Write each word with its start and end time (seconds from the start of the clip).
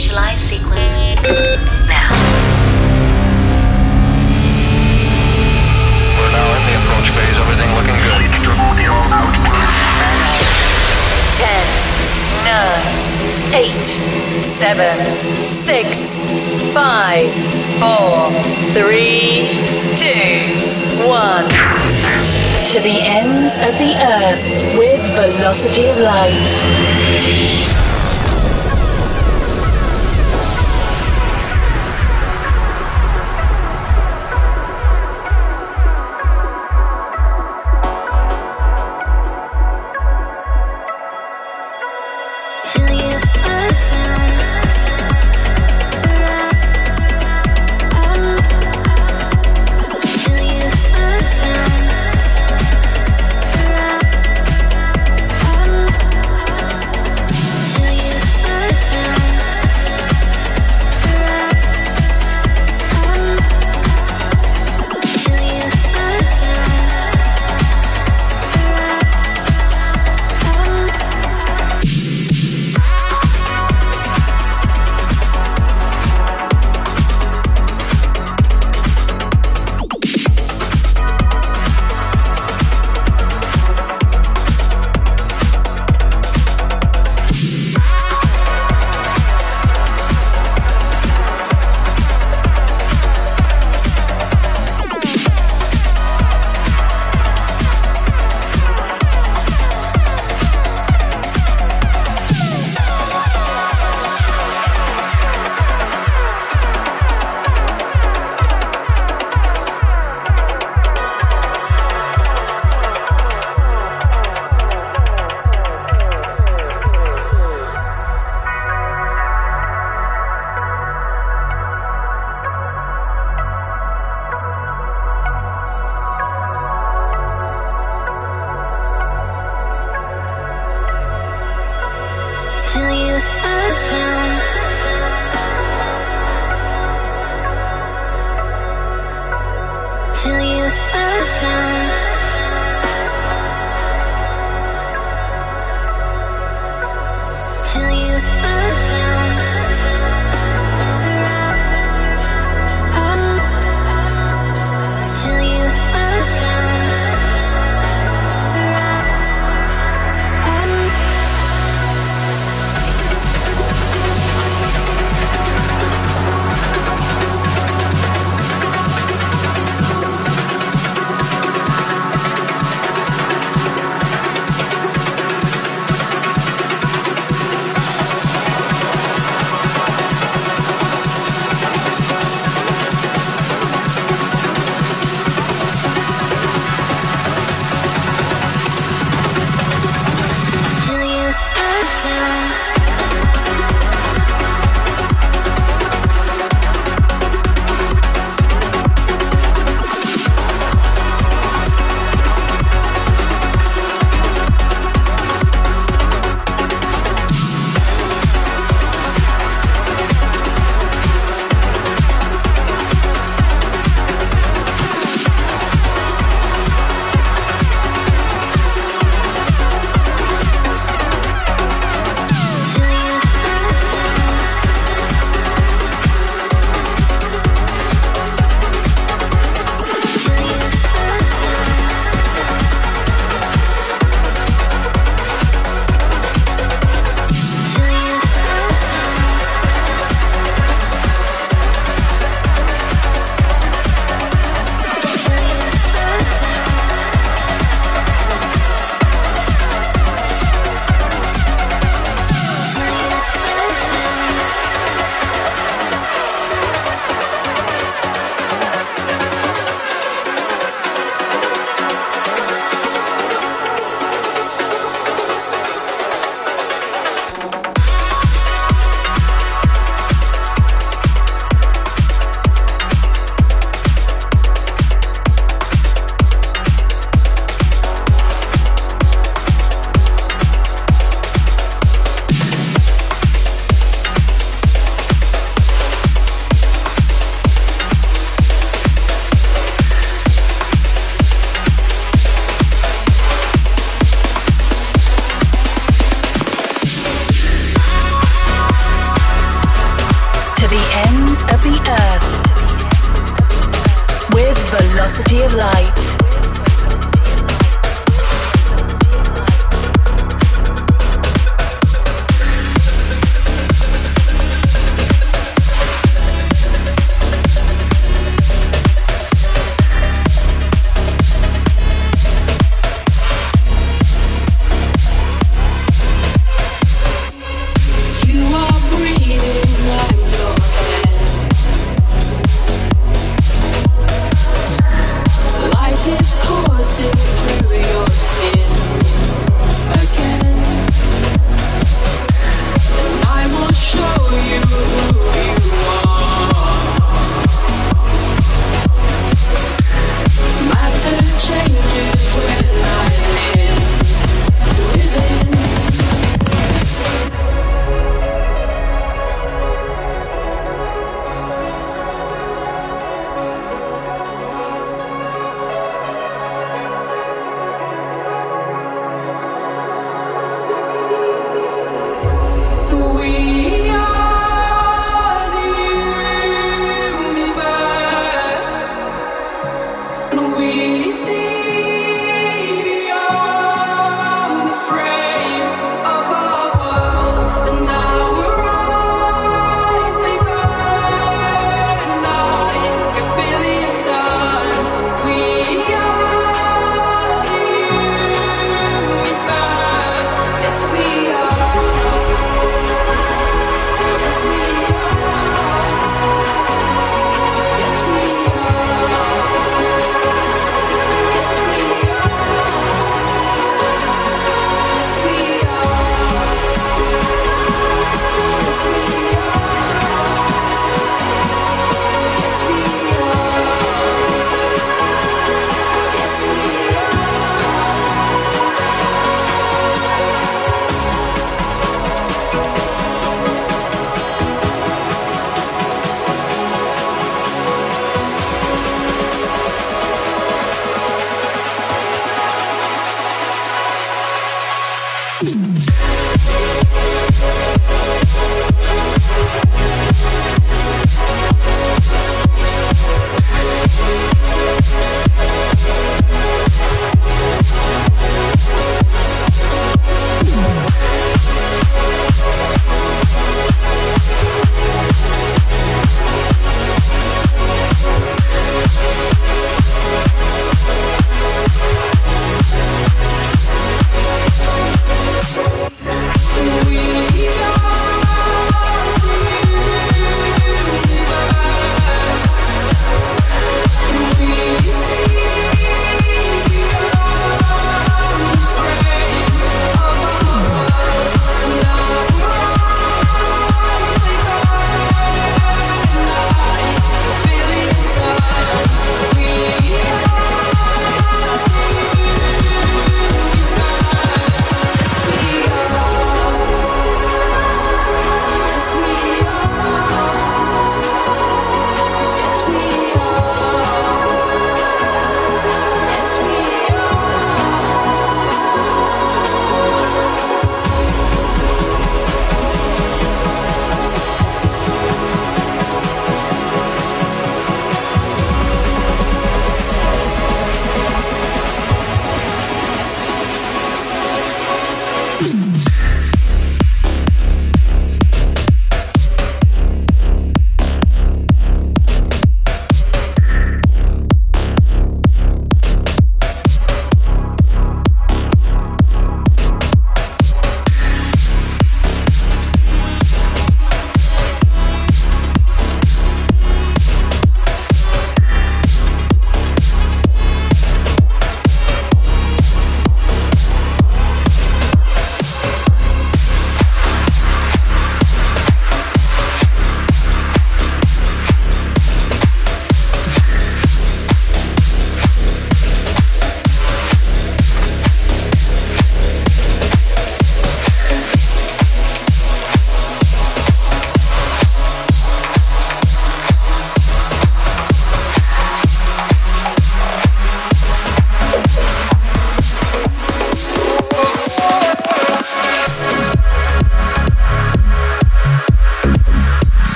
Initialize 0.00 0.38
sequence 0.38 0.96
now. 0.96 2.08
We're 6.16 6.32
now 6.32 6.56
in 6.56 6.62
the 6.64 6.72
approach 6.80 7.12
phase. 7.12 7.36
Everything 7.36 7.68
looking 7.76 8.00
good. 8.00 8.24
10, 11.36 11.68
9, 12.48 13.52
8, 13.52 13.84
7, 14.42 14.96
6, 15.64 16.16
5, 16.72 17.28
4, 17.78 18.32
3, 18.72 19.52
2, 19.96 20.08
1. 21.08 21.44
To 22.70 22.80
the 22.80 22.98
ends 23.02 23.52
of 23.58 23.76
the 23.76 23.92
earth 24.00 24.40
with 24.78 25.02
velocity 25.12 25.84
of 25.88 25.98
light. 25.98 26.48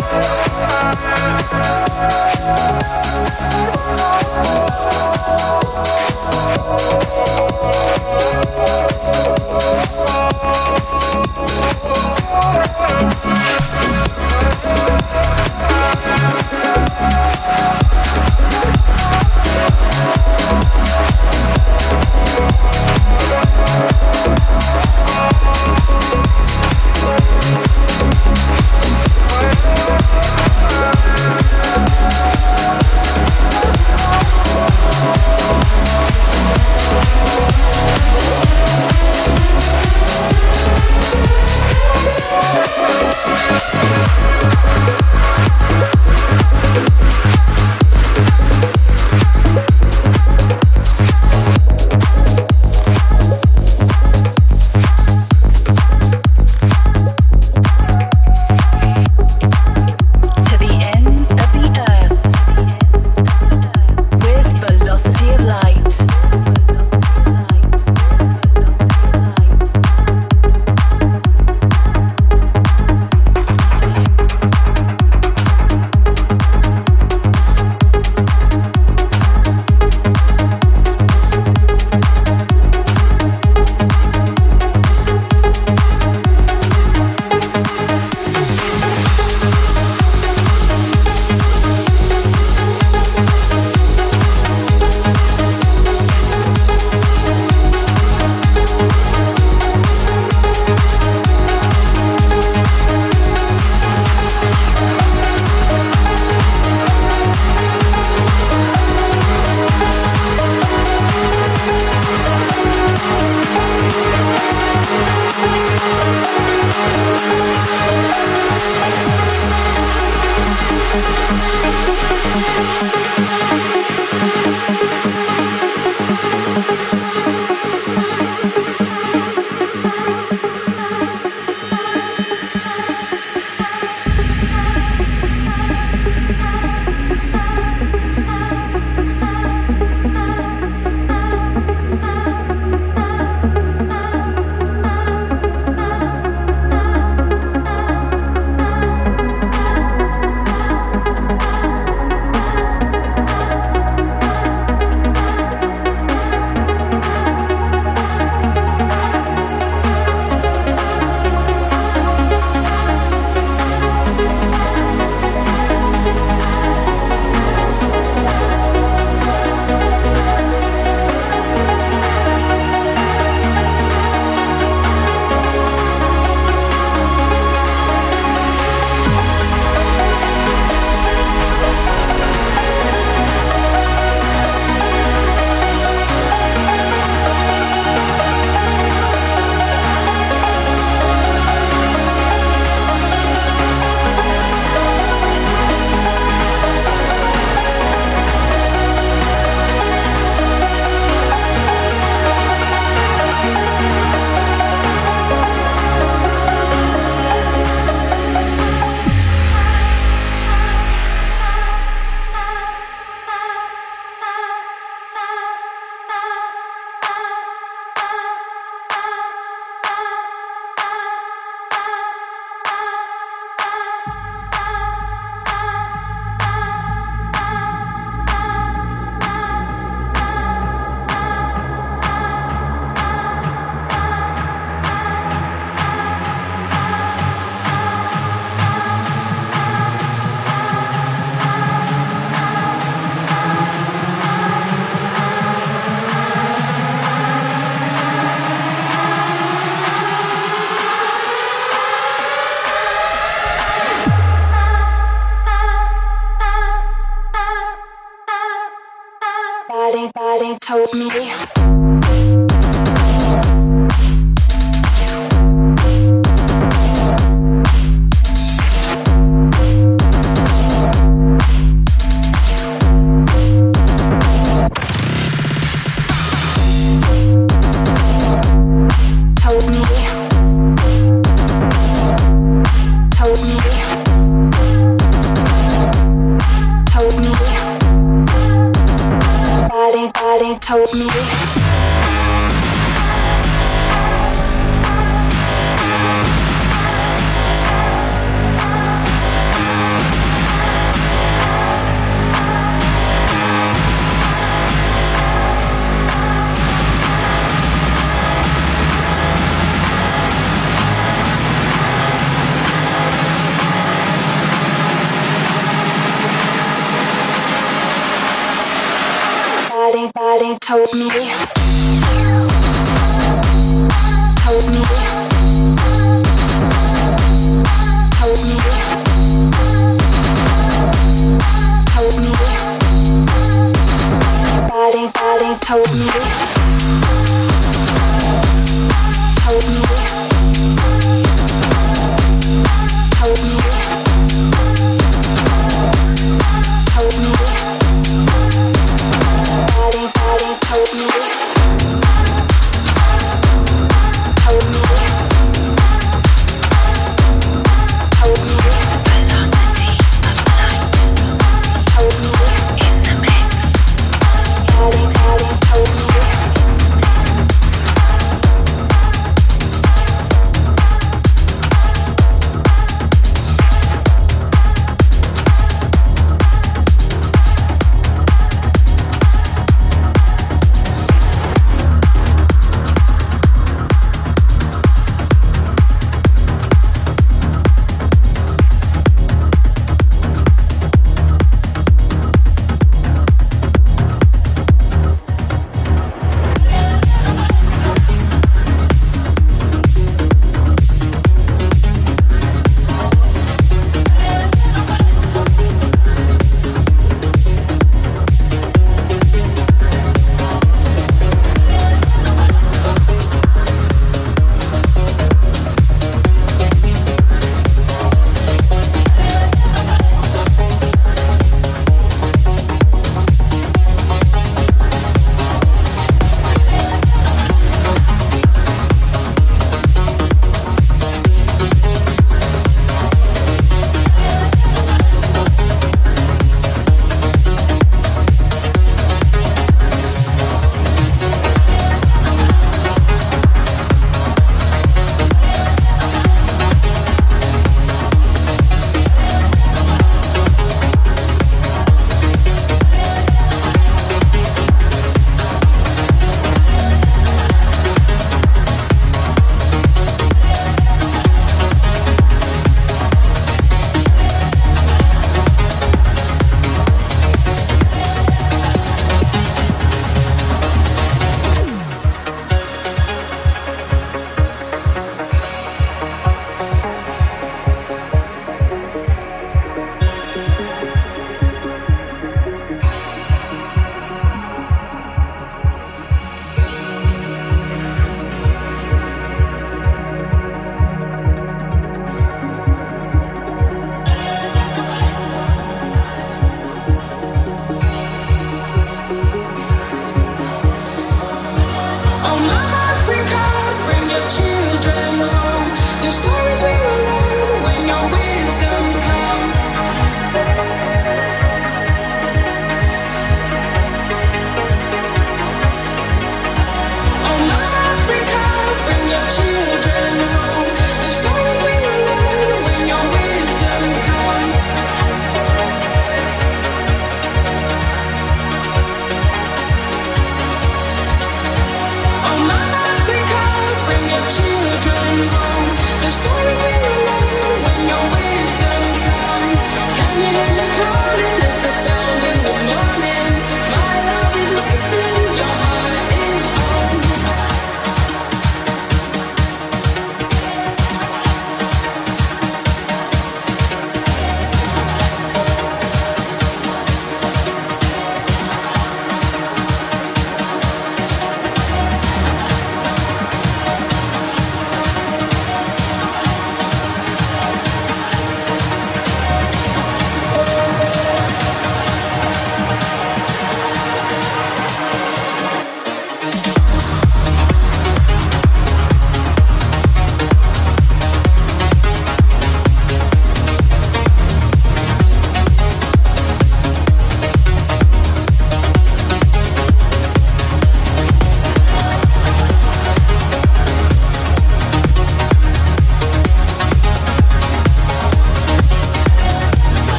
Bye. 0.00 0.39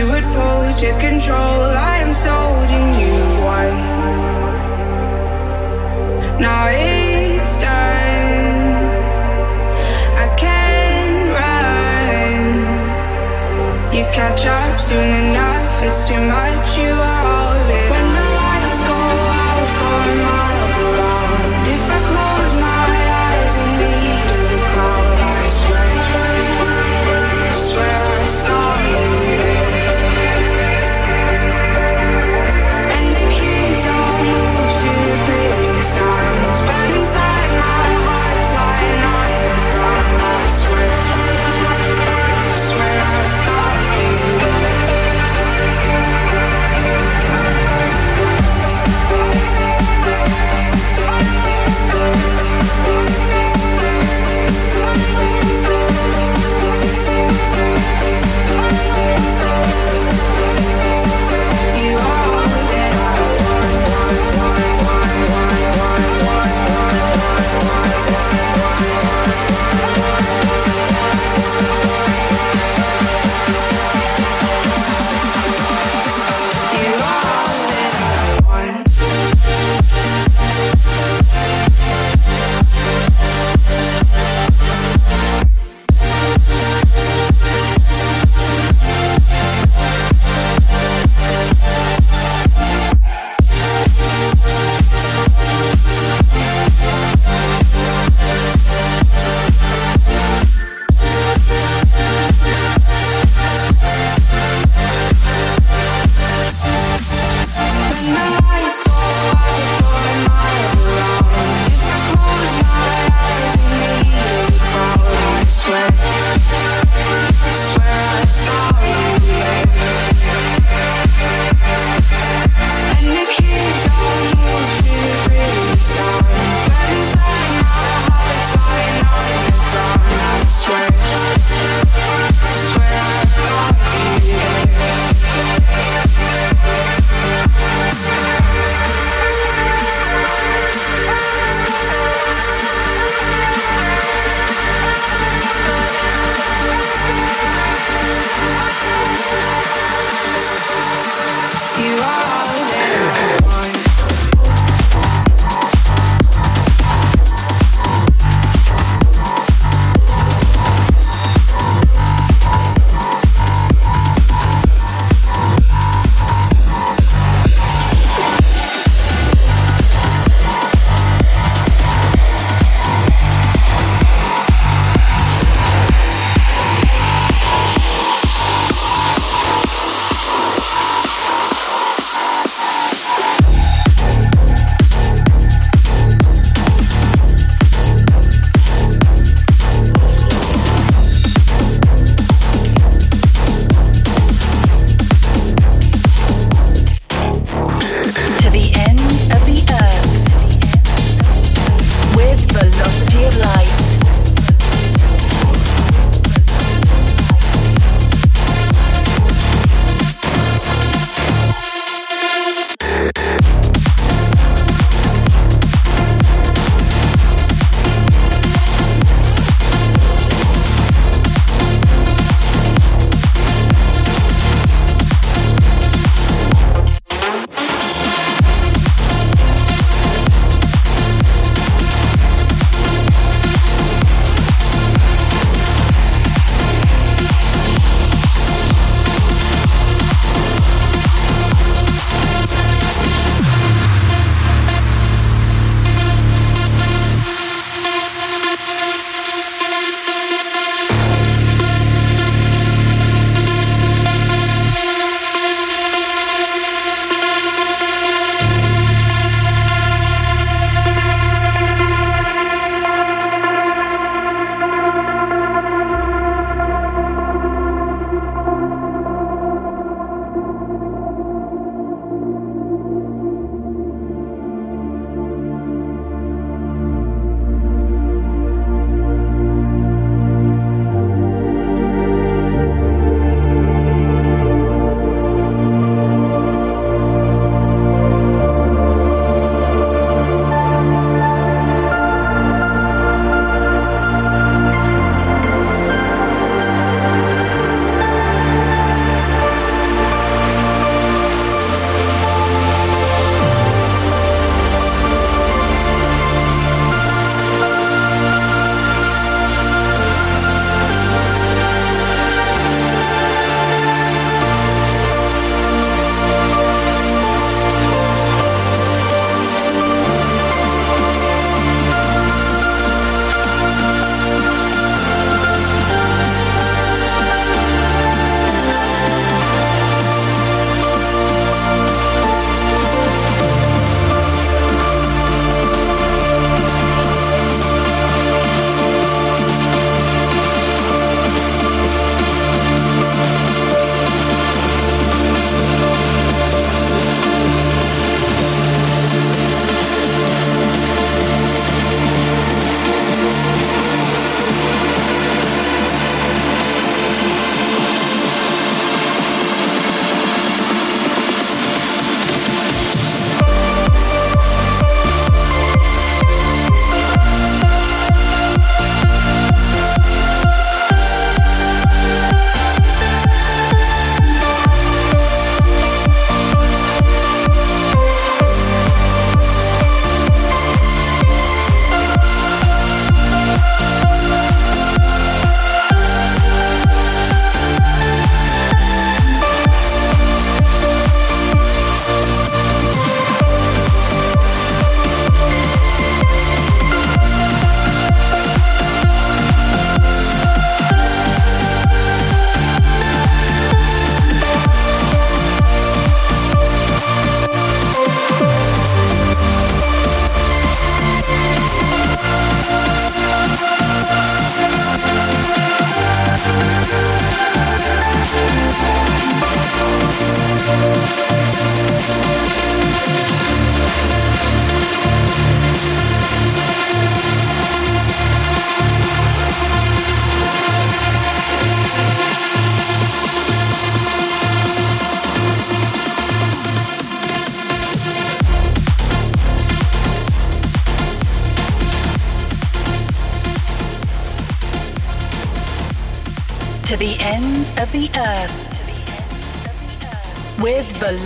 you 0.00 0.06
would 0.06 0.24
pull 0.32 0.62
to 0.82 0.90
control. 0.98 1.60
I 1.92 1.98
am 2.04 2.14
sold 2.14 2.68
and 2.78 2.88
you've 3.00 3.36
won. 3.48 3.72
Now 6.40 6.68
it's 6.70 7.54
done. 7.60 8.62
I 10.24 10.26
can't 10.44 11.24
run. 11.40 12.44
You 13.94 14.04
catch 14.18 14.42
up 14.46 14.80
soon 14.80 15.10
enough. 15.24 15.82
It's 15.86 16.08
too 16.08 16.22
much. 16.36 16.78
You 16.78 17.09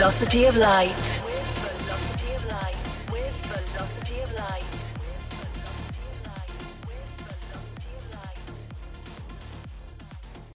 velocity 0.05 0.45
of 0.45 0.55
light. 0.55 1.04